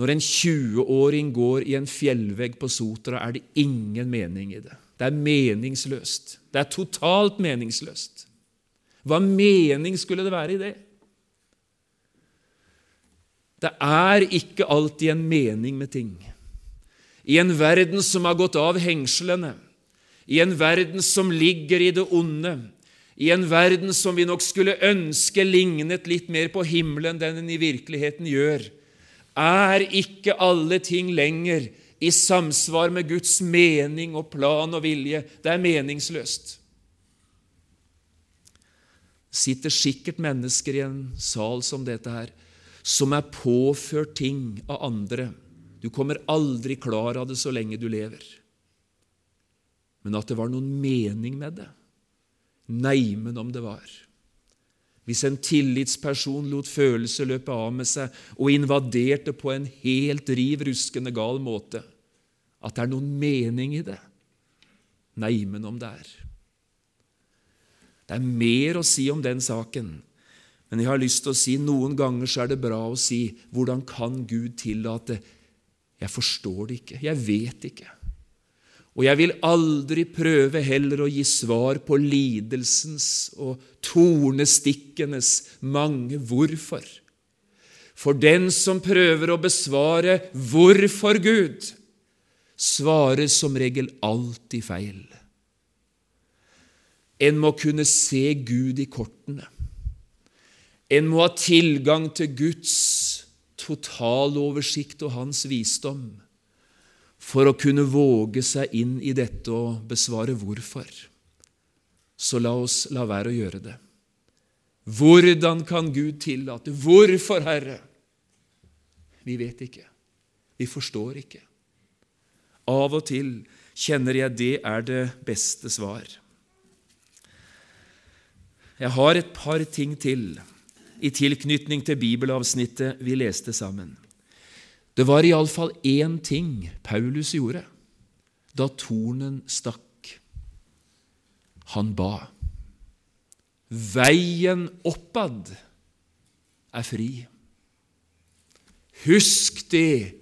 [0.00, 4.76] når en 20-åring går i en fjellvegg på Sotra, er det ingen mening i det.
[4.96, 6.38] Det er meningsløst.
[6.52, 8.26] Det er totalt meningsløst.
[9.04, 10.72] Hva mening skulle det være i det?
[13.62, 16.14] Det er ikke alltid en mening med ting.
[17.22, 19.54] I en verden som har gått av hengslene,
[20.26, 22.56] i en verden som ligger i det onde,
[23.18, 27.50] i en verden som vi nok skulle ønske lignet litt mer på himmelen enn den
[27.52, 28.64] i virkeligheten gjør,
[29.38, 31.70] er ikke alle ting lenger
[32.02, 35.22] i samsvar med Guds mening og plan og vilje.
[35.42, 36.58] Det er meningsløst.
[39.32, 42.28] Det sitter sikkert mennesker i en sal som dette her,
[42.84, 45.30] som er påført ting av andre.
[45.80, 48.20] Du kommer aldri klar av det så lenge du lever.
[50.04, 51.70] Men at det var noen mening med det
[52.72, 53.84] Neimen om det var.
[55.08, 60.62] Hvis en tillitsperson lot følelser løpe av med seg og invaderte på en helt riv
[60.68, 61.82] ruskende gal måte,
[62.62, 63.98] at det er noen mening i det.
[65.18, 66.12] Nei, men om det er.
[68.06, 69.90] Det er mer å si om den saken,
[70.70, 73.26] men jeg har lyst til å si noen ganger så er det bra å si
[73.52, 75.18] hvordan kan Gud tillate
[76.00, 77.90] Jeg forstår det ikke, jeg vet ikke.
[78.92, 86.84] Og jeg vil aldri prøve heller å gi svar på lidelsens og tornestikkenes mange hvorfor.
[87.96, 91.72] For den som prøver å besvare 'Hvorfor, Gud?'
[92.56, 95.02] svarer som regel alltid feil.
[97.18, 99.46] En må kunne se Gud i kortene.
[100.90, 103.24] En må ha tilgang til Guds
[103.56, 106.21] totaloversikt og hans visdom
[107.22, 110.88] for å kunne våge seg inn i dette og besvare hvorfor.
[112.18, 113.76] Så la oss la være å gjøre det.
[114.82, 116.74] Hvordan kan Gud tillate?
[116.74, 117.78] Hvorfor, Herre?
[119.22, 119.86] Vi vet ikke.
[120.58, 121.42] Vi forstår ikke.
[122.70, 123.36] Av og til
[123.78, 126.04] kjenner jeg det er det beste svar.
[128.82, 130.34] Jeg har et par ting til
[131.02, 133.94] i tilknytning til bibelavsnittet vi leste sammen.
[134.92, 137.64] Det var iallfall én ting Paulus gjorde
[138.52, 140.10] da tornen stakk.
[141.72, 142.28] Han ba.
[143.72, 145.54] Veien oppad
[146.76, 147.10] er fri.
[149.06, 150.12] Husk det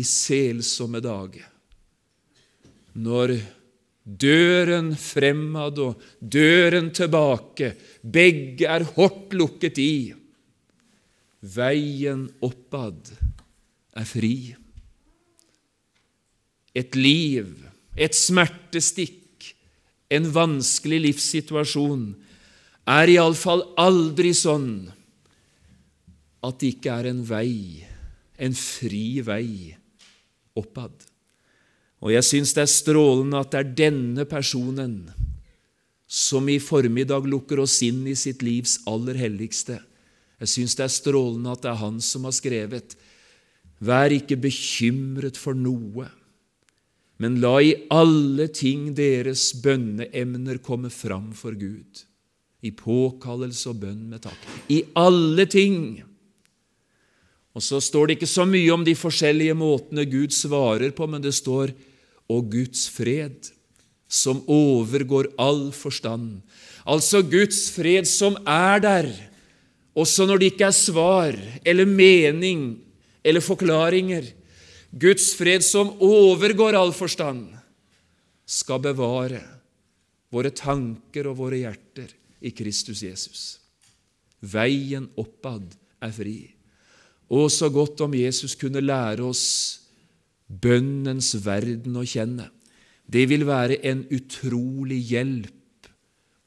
[0.00, 1.50] i selsomme dager
[3.00, 3.36] når
[4.02, 9.92] døren fremad og døren tilbake, begge er hardt lukket i.
[11.40, 13.12] Veien oppad
[13.96, 14.54] er fri.
[16.74, 17.48] Et liv,
[17.98, 19.18] et smertestikk,
[20.10, 22.08] en vanskelig livssituasjon
[22.90, 24.72] er iallfall aldri sånn
[26.40, 27.84] at det ikke er en vei,
[28.40, 29.76] en fri vei,
[30.58, 30.94] oppad.
[32.00, 35.02] Og jeg syns det er strålende at det er denne personen
[36.10, 39.78] som i formiddag lukker oss inn i sitt livs aller helligste,
[40.40, 42.94] Jeg syns det er strålende at det er han som har skrevet
[43.80, 46.10] Vær ikke bekymret for noe,
[47.20, 52.04] men la i alle ting deres bønneemner komme fram for Gud,
[52.60, 54.40] i påkallelse og bønn med takk.
[54.68, 56.00] I alle ting!
[57.56, 61.24] Og så står det ikke så mye om de forskjellige måtene Gud svarer på, men
[61.24, 61.72] det står
[62.30, 63.50] 'og Guds fred',
[64.08, 66.42] som overgår all forstand.
[66.86, 69.08] Altså Guds fred som er der,
[69.94, 72.78] også når det ikke er svar eller mening
[73.22, 74.26] eller forklaringer.
[74.90, 77.48] Guds fred som overgår all forstand,
[78.50, 79.42] skal bevare
[80.34, 82.10] våre tanker og våre hjerter
[82.42, 83.42] i Kristus Jesus.
[84.40, 85.68] Veien oppad
[86.02, 86.38] er fri.
[87.30, 89.44] Å, så godt om Jesus kunne lære oss
[90.50, 92.48] bønnens verden å kjenne.
[93.06, 95.90] Det vil være en utrolig hjelp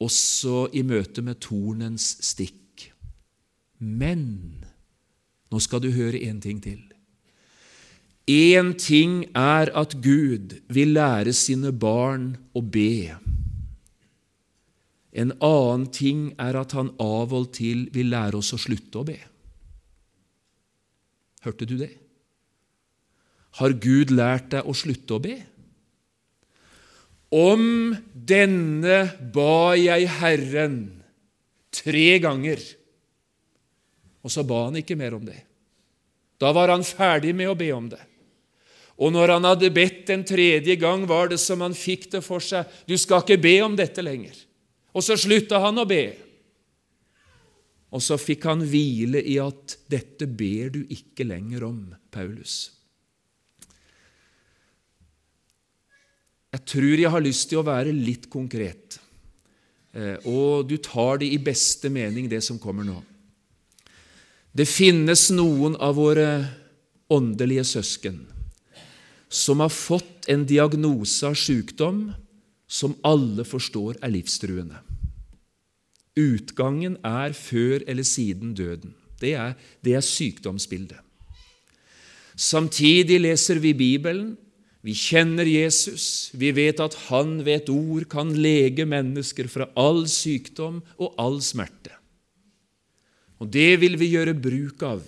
[0.04, 2.90] også i møte med tornens stikk.
[3.80, 4.63] Men
[5.54, 6.82] nå skal du høre en ting til.
[8.26, 13.14] Én ting er at Gud vil lære sine barn å be.
[15.14, 19.06] En annen ting er at han av og til vil lære oss å slutte å
[19.06, 19.20] be.
[21.44, 21.92] Hørte du det?
[23.60, 25.36] Har Gud lært deg å slutte å be?
[27.34, 29.04] Om denne
[29.36, 30.80] ba jeg Herren
[31.74, 32.62] tre ganger.
[34.24, 35.42] Og så ba han ikke mer om det.
[36.40, 38.02] Da var han ferdig med å be om det.
[39.04, 42.44] Og når han hadde bedt en tredje gang, var det som han fikk det for
[42.44, 44.36] seg du skal ikke be om dette lenger.
[44.94, 46.06] Og så slutta han å be.
[47.94, 51.82] Og så fikk han hvile i at dette ber du ikke lenger om,
[52.14, 52.72] Paulus.
[56.54, 59.00] Jeg tror jeg har lyst til å være litt konkret,
[59.98, 63.00] eh, og du tar det i beste mening, det som kommer nå.
[64.54, 66.28] Det finnes noen av våre
[67.10, 68.20] åndelige søsken
[69.34, 72.12] som har fått en diagnose av sykdom
[72.70, 74.78] som alle forstår er livstruende.
[76.14, 78.94] Utgangen er før eller siden døden.
[79.18, 81.02] Det er, det er sykdomsbildet.
[82.38, 84.36] Samtidig leser vi Bibelen,
[84.84, 90.04] vi kjenner Jesus, vi vet at han ved et ord kan lege mennesker fra all
[90.12, 91.94] sykdom og all smerte.
[93.42, 95.02] Og det vil vi gjøre bruk av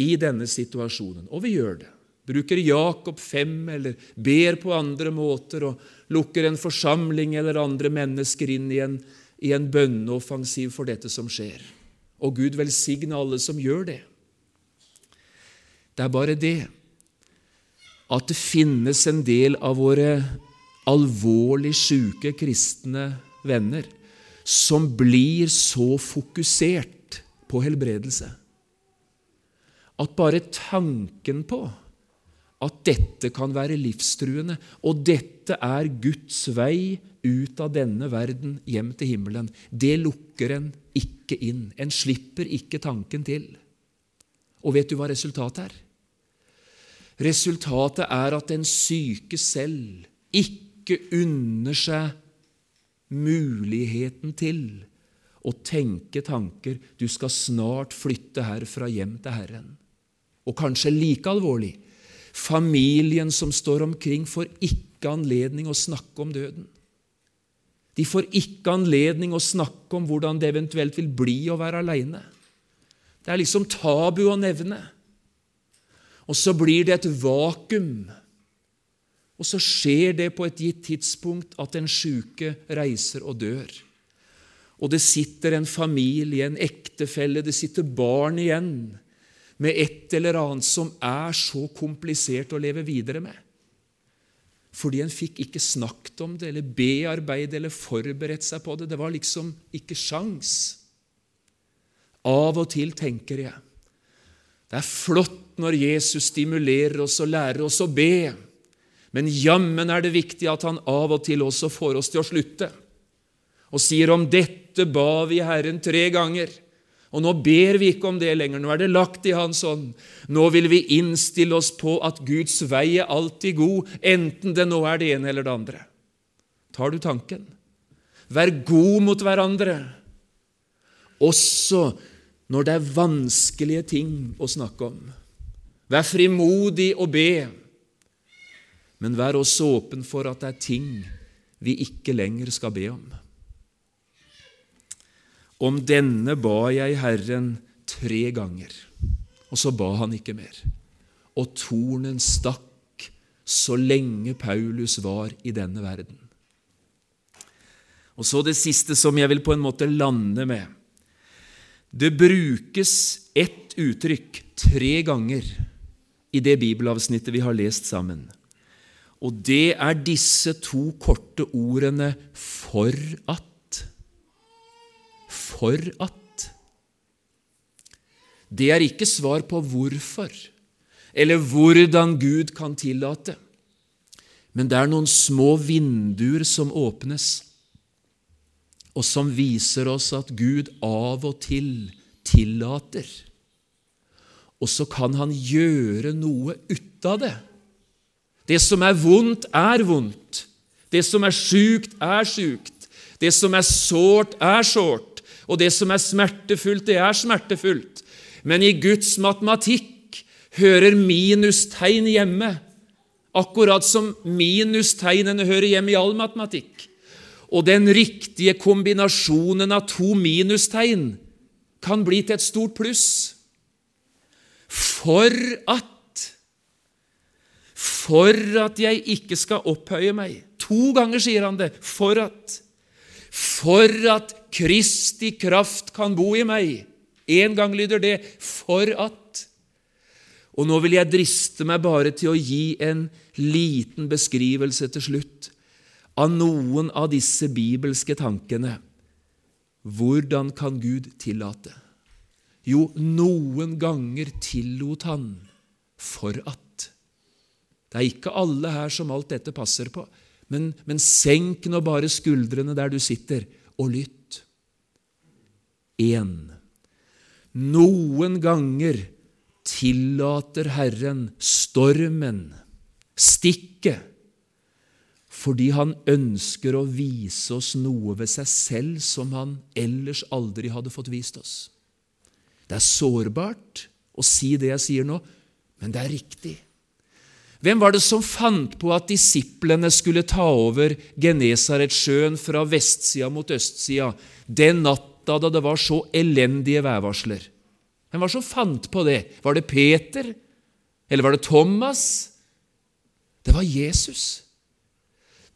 [0.00, 1.90] i denne situasjonen, og vi gjør det.
[2.24, 5.82] Bruker Jakob 5 eller ber på andre måter og
[6.14, 8.96] lukker en forsamling eller andre mennesker inn i en,
[9.44, 11.60] i en bønneoffensiv for dette som skjer.
[12.24, 14.00] Og Gud velsigne alle som gjør det.
[15.94, 16.58] Det er bare det
[18.14, 20.16] at det finnes en del av våre
[20.88, 23.10] alvorlig syke kristne
[23.44, 23.86] venner
[24.44, 27.23] som blir så fokusert
[27.54, 28.28] på helbredelse.
[30.02, 31.62] At bare tanken på
[32.64, 38.92] at dette kan være livstruende, og dette er Guds vei ut av denne verden hjem
[38.98, 41.68] til himmelen, det lukker en ikke inn.
[41.80, 43.46] En slipper ikke tanken til.
[44.64, 45.74] Og vet du hva resultatet er?
[47.24, 52.16] Resultatet er at den syke selv ikke unner seg
[53.14, 54.64] muligheten til
[55.44, 59.72] og tenke tanker du skal snart flytte herfra hjem til Herren.
[60.48, 61.74] Og kanskje like alvorlig
[62.34, 66.66] familien som står omkring, får ikke anledning å snakke om døden.
[67.94, 72.24] De får ikke anledning å snakke om hvordan det eventuelt vil bli å være aleine.
[73.22, 74.80] Det er liksom tabu å nevne.
[76.26, 78.08] Og så blir det et vakuum.
[79.38, 83.70] Og så skjer det på et gitt tidspunkt at den sjuke reiser og dør
[84.82, 88.70] og det sitter en familie, en ektefelle, det sitter barn igjen
[89.62, 93.36] med et eller annet som er så komplisert å leve videre med.
[94.74, 98.88] Fordi en fikk ikke snakket om det eller bearbeidet eller forberedt seg på det.
[98.90, 100.50] Det var liksom ikke sjans.
[102.26, 103.60] Av og til tenker jeg
[104.72, 108.32] det er flott når Jesus stimulerer oss og lærer oss å be,
[109.14, 112.26] men jammen er det viktig at han av og til også får oss til å
[112.26, 112.72] slutte
[113.74, 116.52] og sier om dette ba vi Herren tre ganger.
[117.14, 118.62] Og nå ber vi ikke om det lenger.
[118.62, 119.92] Nå er det lagt i Hans ånd.
[120.26, 124.80] Nå vil vi innstille oss på at Guds vei er alltid god, enten det nå
[124.90, 125.82] er det ene eller det andre.
[126.74, 127.44] Tar du tanken?
[128.34, 129.76] Vær god mot hverandre,
[131.22, 131.92] også
[132.50, 134.98] når det er vanskelige ting å snakke om.
[135.92, 137.44] Vær frimodig og be,
[139.04, 140.88] men vær også åpen for at det er ting
[141.64, 143.04] vi ikke lenger skal be om.
[145.62, 147.54] Om denne ba jeg Herren
[147.86, 148.72] tre ganger,
[149.52, 150.54] og så ba han ikke mer.
[151.38, 153.08] Og tornen stakk
[153.44, 156.16] så lenge Paulus var i denne verden.
[158.14, 160.66] Og så det siste som jeg vil på en måte lande med.
[161.90, 162.94] Det brukes
[163.34, 165.46] ett uttrykk tre ganger
[166.34, 168.26] i det bibelavsnittet vi har lest sammen.
[169.22, 172.94] Og det er disse to korte ordene 'for
[173.28, 173.53] at'.
[175.64, 176.48] For at.
[178.52, 180.28] Det er ikke svar på hvorfor
[181.14, 183.36] eller hvordan Gud kan tillate,
[184.52, 187.28] men det er noen små vinduer som åpnes
[188.94, 191.90] og som viser oss at Gud av og til
[192.26, 193.06] tillater.
[194.62, 197.34] Og så kan Han gjøre noe ut av det.
[198.46, 200.44] Det som er vondt, er vondt.
[200.90, 202.86] Det som er sjukt, er sjukt.
[203.18, 205.13] Det som er sårt, er sårt.
[205.48, 208.02] Og det som er smertefullt, det er smertefullt.
[208.44, 210.22] Men i Guds matematikk
[210.58, 212.54] hører minustegn hjemme,
[213.34, 216.86] akkurat som minustegnene hører hjemme i all matematikk.
[217.54, 221.14] Og den riktige kombinasjonen av to minustegn
[221.84, 223.06] kan bli til et stort pluss.
[224.68, 225.30] For
[225.68, 225.90] at
[227.74, 228.32] For
[228.62, 230.38] at jeg ikke skal opphøye meg.
[230.64, 231.74] To ganger sier han det.
[231.84, 232.63] For at.
[233.34, 236.84] For at Kristi kraft kan bo i meg.
[237.26, 239.46] Én gang lyder det 'for at'.
[240.54, 245.50] Og nå vil jeg driste meg bare til å gi en liten beskrivelse til slutt
[246.16, 248.78] av noen av disse bibelske tankene.
[249.82, 251.74] Hvordan kan Gud tillate?
[252.64, 255.26] Jo, noen ganger tillot han
[255.98, 256.90] for at.
[257.90, 260.06] Det er ikke alle her som alt dette passer på,
[260.54, 263.44] men, men senk nå bare skuldrene der du sitter,
[263.80, 264.40] og lytt.
[266.00, 266.54] En.
[267.54, 268.98] Noen ganger
[269.64, 272.48] tillater Herren stormen,
[273.14, 274.10] stikket,
[275.34, 280.92] fordi han ønsker å vise oss noe ved seg selv som han ellers aldri hadde
[280.94, 281.54] fått vist oss.
[282.68, 285.18] Det er sårbart å si det jeg sier nå,
[285.82, 286.54] men det er riktig.
[287.64, 293.48] Hvem var det som fant på at disiplene skulle ta over Genesaretsjøen fra vestsida mot
[293.54, 294.10] østsida
[294.44, 297.40] den natta da det var så elendige værvarsler?
[298.12, 299.20] Hvem var det som fant på det?
[299.42, 300.28] Var det Peter?
[301.08, 302.02] Eller var det Thomas?
[303.44, 304.42] Det var Jesus.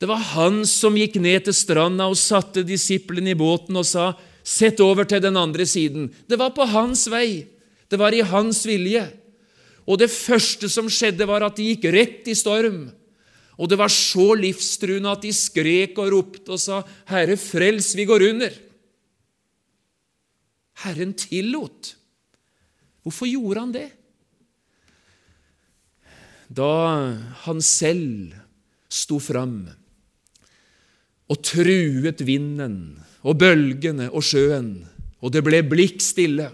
[0.00, 4.14] Det var han som gikk ned til stranda og satte disiplene i båten og sa,
[4.48, 7.46] 'Sett over til den andre siden.' Det var på hans vei.
[7.90, 9.12] Det var i hans vilje.
[9.88, 12.90] Og det første som skjedde, var at de gikk rett i storm.
[13.58, 18.04] Og det var så livstruende at de skrek og ropte og sa, 'Herre, frels, vi
[18.04, 18.58] går under.'
[20.84, 21.96] Herren tillot.
[23.02, 23.90] Hvorfor gjorde han det?
[26.48, 26.70] Da
[27.44, 28.36] han selv
[28.88, 29.68] sto fram
[31.28, 32.78] og truet vinden
[33.26, 34.86] og bølgene og sjøen,
[35.20, 36.48] og det ble blikk stille,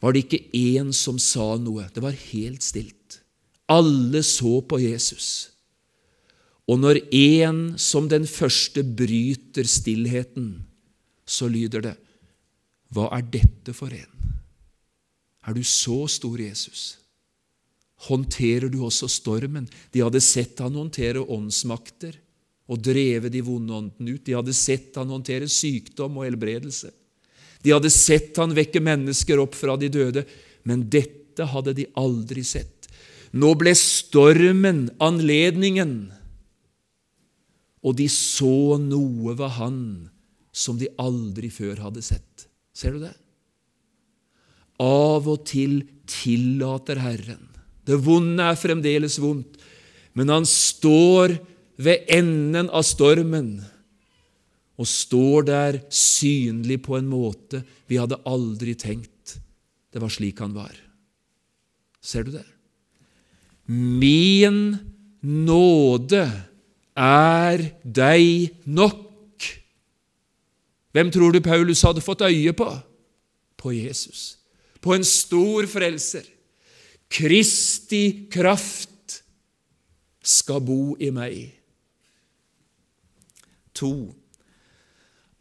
[0.00, 1.88] var det ikke én som sa noe.
[1.94, 3.20] Det var helt stilt.
[3.68, 5.50] Alle så på Jesus.
[6.68, 10.62] Og når én som den første bryter stillheten,
[11.28, 11.96] så lyder det
[12.92, 14.32] Hva er dette for en?
[15.48, 16.98] Er du så stor, Jesus?
[18.08, 19.66] Håndterer du også stormen?
[19.92, 22.16] De hadde sett han håndtere åndsmakter
[22.68, 24.24] og dreve de vonde åndene ut.
[24.24, 26.92] De hadde sett han håndtere sykdom og helbredelse.
[27.64, 30.24] De hadde sett han vekke mennesker opp fra de døde,
[30.68, 32.88] men dette hadde de aldri sett.
[33.36, 35.96] Nå ble stormen anledningen,
[37.84, 39.80] og de så noe ved han
[40.52, 42.48] som de aldri før hadde sett.
[42.74, 43.14] Ser du det?
[44.82, 47.44] Av og til tillater Herren.
[47.86, 49.56] Det vonde er fremdeles vondt,
[50.18, 51.36] men han står
[51.78, 53.58] ved enden av stormen
[54.78, 59.18] og står der synlig på en måte vi hadde aldri tenkt
[59.92, 60.74] det var slik han var.
[62.04, 62.44] Ser du det?
[63.68, 64.76] Min
[65.20, 66.24] nåde
[66.96, 69.48] er deg nok.
[70.94, 72.68] Hvem tror du Paulus hadde fått øye på?
[73.58, 74.38] På Jesus.
[74.80, 76.24] På en stor frelser.
[77.08, 79.22] Kristi kraft
[80.22, 81.48] skal bo i meg.
[83.78, 84.12] To.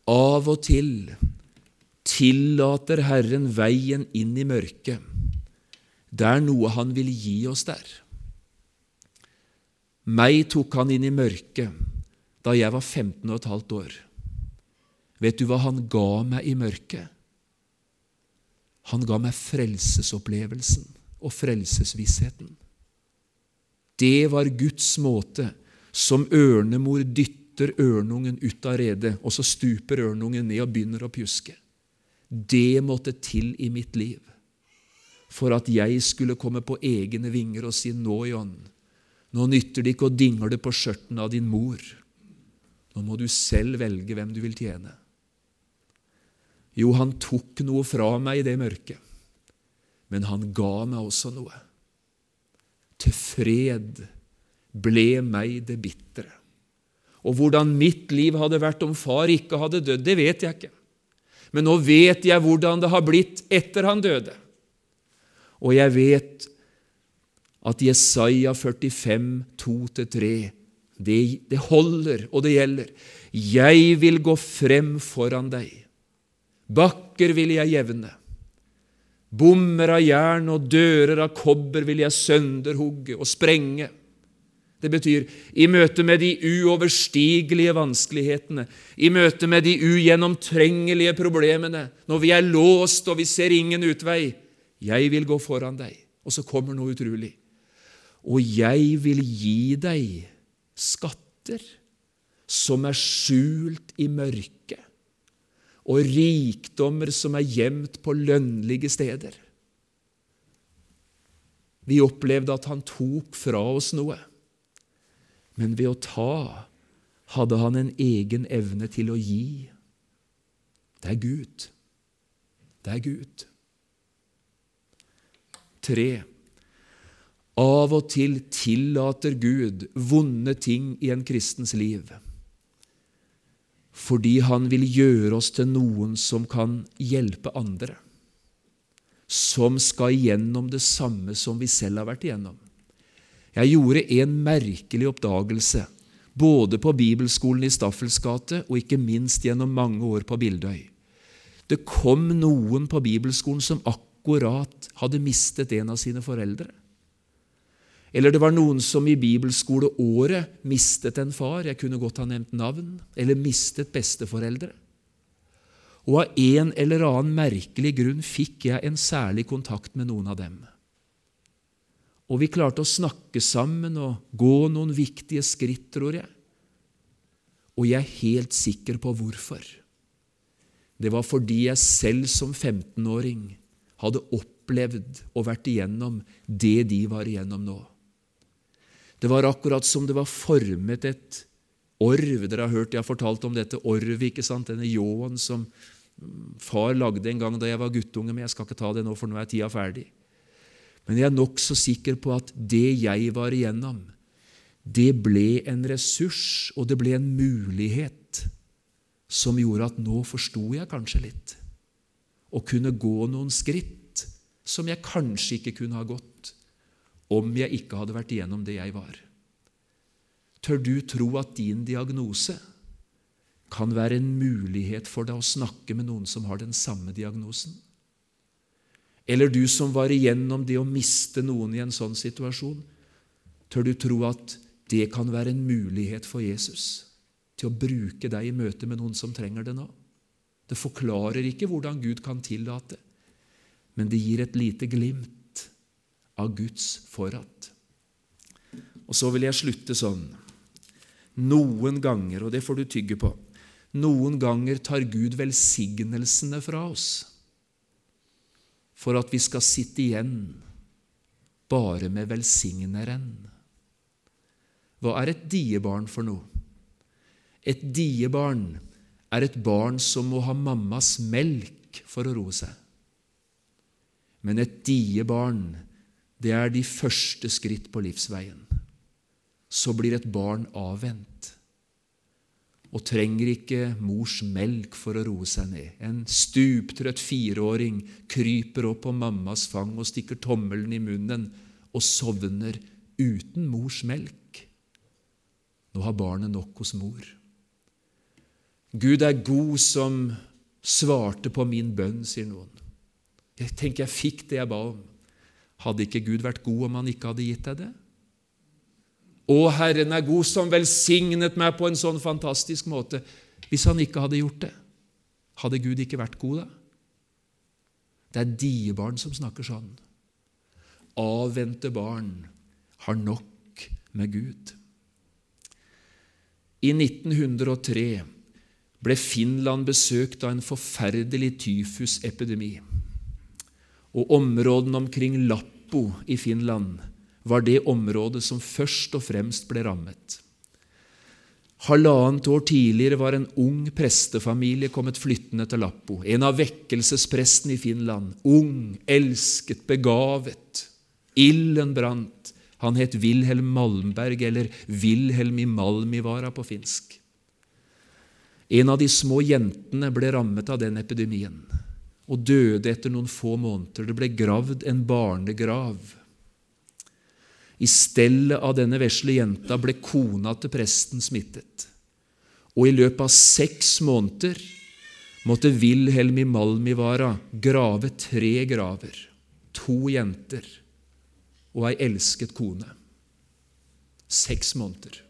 [0.07, 1.11] Av og til
[2.07, 5.03] tillater Herren veien inn i mørket.
[6.07, 7.83] Det er noe Han vil gi oss der.
[10.07, 11.83] Meg tok Han inn i mørket
[12.47, 13.95] da jeg var 15 og et halvt år.
[15.19, 17.09] Vet du hva Han ga meg i mørket?
[18.93, 20.85] Han ga meg frelsesopplevelsen
[21.19, 22.53] og frelsesvissheten.
[23.99, 25.49] Det var Guds måte,
[25.91, 31.11] som ørnemor dytter ørnungen ut av redet, og så stuper ørnungen ned og begynner å
[31.13, 31.55] pjuske.
[32.27, 34.21] Det måtte til i mitt liv
[35.31, 38.53] for at jeg skulle komme på egne vinger og si nå, John,
[39.35, 41.81] nå nytter det ikke å dingle på skjørten av din mor.
[42.95, 44.93] Nå må du selv velge hvem du vil tjene.
[46.77, 49.01] Jo, han tok noe fra meg i det mørket,
[50.13, 51.63] men han ga meg også noe.
[53.01, 54.01] Til fred
[54.71, 56.29] ble meg det bitre.
[57.25, 60.73] Og hvordan mitt liv hadde vært om far ikke hadde dødd, det vet jeg ikke.
[61.55, 64.35] Men nå vet jeg hvordan det har blitt etter han døde.
[65.63, 66.47] Og jeg vet
[67.67, 70.29] at Jesaja 45, 2-3,
[70.97, 72.93] det, det holder, og det gjelder.
[73.33, 75.83] Jeg vil gå frem foran deg
[76.67, 78.09] Bakker vil jeg jevne.
[79.27, 83.87] Bommer av jern og dører av kobber vil jeg sønderhugge og sprenge.
[84.77, 85.25] Det betyr
[85.57, 88.67] i møte med de uoverstigelige vanskelighetene,
[88.97, 94.35] i møte med de ugjennomtrengelige problemene, når vi er låst og vi ser ingen utvei.
[94.77, 95.95] Jeg vil gå foran deg.
[96.27, 97.31] Og så kommer noe utrolig.
[98.27, 100.27] Og jeg vil gi deg
[100.77, 101.63] skatter
[102.47, 104.83] som er skjult i mørket
[105.87, 109.31] og rikdommer som er gjemt på lønnlige steder.
[111.87, 114.17] Vi opplevde at han tok fra oss noe,
[115.57, 116.33] men ved å ta
[117.35, 119.67] hadde han en egen evne til å gi.
[121.03, 121.67] Det er Gud.
[122.85, 123.45] Det er Gud.
[125.83, 126.09] Tre.
[127.57, 132.13] Av og til tillater Gud vonde ting i en kristens liv
[133.97, 137.95] fordi han vil gjøre oss til noen som kan hjelpe andre,
[139.25, 142.59] som skal igjennom det samme som vi selv har vært igjennom.
[143.57, 145.87] Jeg gjorde en merkelig oppdagelse,
[146.37, 150.83] både på bibelskolen i Staffels gate og ikke minst gjennom mange år på Bildøy.
[151.67, 156.69] Det kom noen på bibelskolen som akkurat hadde mistet en av sine foreldre.
[158.13, 162.53] Eller det var noen som i bibelskoleåret mistet en far, jeg kunne godt ha nevnt
[162.55, 164.71] navn, eller mistet besteforeldre.
[166.07, 170.37] Og av en eller annen merkelig grunn fikk jeg en særlig kontakt med noen av
[170.39, 170.61] dem.
[172.27, 176.27] Og vi klarte å snakke sammen og gå noen viktige skritt, tror jeg.
[177.77, 179.63] Og jeg er helt sikker på hvorfor.
[180.97, 183.51] Det var fordi jeg selv som 15-åring
[184.01, 187.77] hadde opplevd og vært igjennom det de var igjennom nå.
[189.17, 191.43] Det var akkurat som det var formet et
[192.03, 192.43] orv.
[192.49, 194.69] Dere har hørt jeg har fortalt om dette orvet, ikke sant?
[194.69, 195.65] denne ljåen som
[196.61, 199.13] far lagde en gang da jeg var guttunge, men jeg skal ikke ta det nå,
[199.17, 200.07] for nå er tida ferdig.
[201.07, 204.01] Men jeg er nokså sikker på at det jeg var igjennom,
[204.83, 208.43] det ble en ressurs, og det ble en mulighet
[209.27, 211.55] som gjorde at nå forsto jeg kanskje litt,
[212.55, 214.23] og kunne gå noen skritt
[214.67, 216.53] som jeg kanskje ikke kunne ha gått
[217.31, 219.15] om jeg ikke hadde vært igjennom det jeg var.
[220.63, 222.55] Tør du tro at din diagnose
[223.71, 227.75] kan være en mulighet for deg å snakke med noen som har den samme diagnosen?
[229.27, 232.79] Eller du som var igjennom det å miste noen i en sånn situasjon,
[233.67, 234.55] tør du tro at
[234.87, 237.03] det kan være en mulighet for Jesus
[237.59, 239.87] til å bruke deg i møte med noen som trenger det nå?
[240.67, 242.95] Det forklarer ikke hvordan Gud kan tillate,
[243.99, 245.65] men det gir et lite glimt
[246.39, 247.71] av Guds forratt.
[249.07, 250.23] Og så vil jeg slutte sånn.
[251.47, 253.31] Noen ganger, og det får du tygge på,
[253.99, 257.36] noen ganger tar Gud velsignelsene fra oss
[258.97, 260.33] for at vi skal sitte igjen
[261.69, 263.27] bare med velsigneren.
[265.03, 266.45] Hva er et diebarn for noe?
[267.67, 268.79] Et diebarn
[269.35, 272.71] er et barn som må ha mammas melk for å roe seg.
[274.47, 275.75] Men et diebarn
[276.41, 278.61] det er de første skritt på livsveien.
[279.67, 281.56] Så blir et barn avvent
[282.95, 285.95] og trenger ikke mors melk for å roe seg ned.
[285.99, 287.99] En stuptrøtt fireåring
[288.31, 291.49] kryper opp på mammas fang og stikker tommelen i munnen
[291.91, 292.79] og sovner
[293.19, 294.63] uten mors melk.
[295.93, 297.21] Nå har barnet nok hos mor.
[298.97, 300.19] Gud er god som
[300.87, 302.71] svarte på min bønn, sier noen.
[303.57, 304.99] Jeg tenker jeg fikk det jeg ba om.
[305.83, 307.89] Hadde ikke Gud vært god om han ikke hadde gitt deg det?
[309.47, 313.21] Å, Herren er god som velsignet meg på en sånn fantastisk måte.
[313.71, 314.73] Hvis han ikke hadde gjort det,
[315.63, 316.67] hadde Gud ikke vært god da?
[318.35, 319.87] Det er die barn som snakker sånn.
[321.17, 322.31] Avvente barn
[323.07, 323.87] har nok
[324.19, 324.73] med Gud.
[326.83, 328.09] I 1903
[329.03, 332.75] ble Finland besøkt av en forferdelig tyfusepidemi.
[334.17, 336.99] Og områdene omkring Lappo i Finland
[337.47, 340.39] var det området som først og fremst ble rammet.
[341.87, 346.23] Halvannet år tidligere var en ung prestefamilie kommet flyttende til Lappo.
[346.25, 348.33] En av vekkelsespresten i Finland.
[348.49, 350.87] Ung, elsket, begavet.
[351.37, 352.53] Ilden brant.
[352.81, 357.19] Han het Wilhelm Malmberg, eller Wilhelm i Malmivara på finsk.
[358.69, 361.61] En av de små jentene ble rammet av den epidemien
[362.27, 364.07] og døde etter noen få måneder.
[364.09, 366.16] Det ble gravd en barnegrav.
[367.77, 371.85] I stellet av denne vesle jenta ble kona til presten smittet.
[372.77, 374.59] Og i løpet av seks måneder
[375.47, 379.15] måtte Wilhelm i Malmivara grave tre graver.
[379.77, 380.65] To jenter
[381.77, 382.87] og ei elsket kone.
[384.27, 385.21] Seks måneder.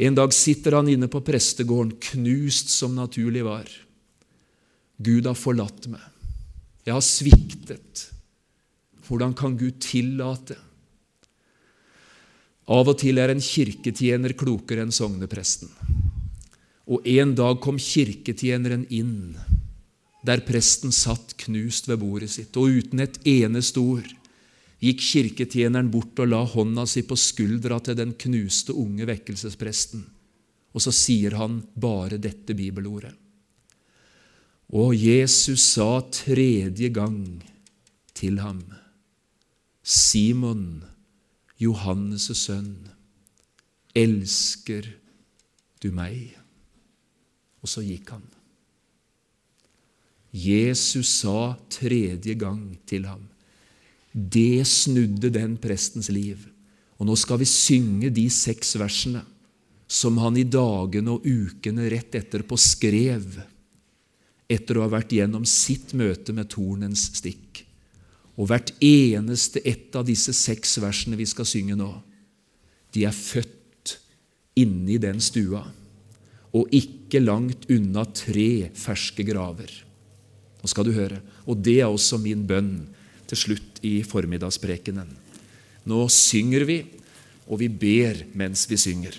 [0.00, 3.68] En dag sitter han inne på prestegården, knust som naturlig var.
[5.00, 6.02] Gud har forlatt meg.
[6.86, 8.06] Jeg har sviktet.
[9.06, 10.56] Hvordan kan Gud tillate?
[12.70, 15.70] Av og til er en kirketjener klokere enn sognepresten.
[16.90, 19.34] Og en dag kom kirketjeneren inn,
[20.26, 24.08] der presten satt knust ved bordet sitt, og uten et eneste ord
[24.80, 30.04] gikk kirketjeneren bort og la hånda si på skuldra til den knuste unge vekkelsespresten.
[30.70, 33.12] Og så sier han bare dette bibelordet.
[34.70, 37.42] Og Jesus sa tredje gang
[38.14, 38.62] til ham,
[39.82, 40.84] Simon,
[41.60, 42.88] Johannes' sønn,
[43.96, 44.88] elsker
[45.82, 46.36] du meg?
[47.60, 48.24] Og så gikk han.
[50.30, 53.26] Jesus sa tredje gang til ham,
[54.14, 56.46] det snudde den prestens liv.
[56.98, 59.22] Og nå skal vi synge de seks versene
[59.90, 63.40] som han i dagene og ukene rett etterpå skrev
[64.50, 67.64] etter å ha vært gjennom sitt møte med tornens stikk.
[68.40, 71.90] Og hvert eneste ett av disse seks versene vi skal synge nå,
[72.94, 73.98] de er født
[74.58, 75.60] inni den stua,
[76.56, 79.70] og ikke langt unna tre ferske graver.
[80.60, 81.20] Nå skal du høre.
[81.46, 82.88] Og det er også min bønn
[83.30, 85.12] til slutt i formiddagsprekenen.
[85.88, 86.80] Nå synger vi,
[87.46, 89.14] og vi ber mens vi synger.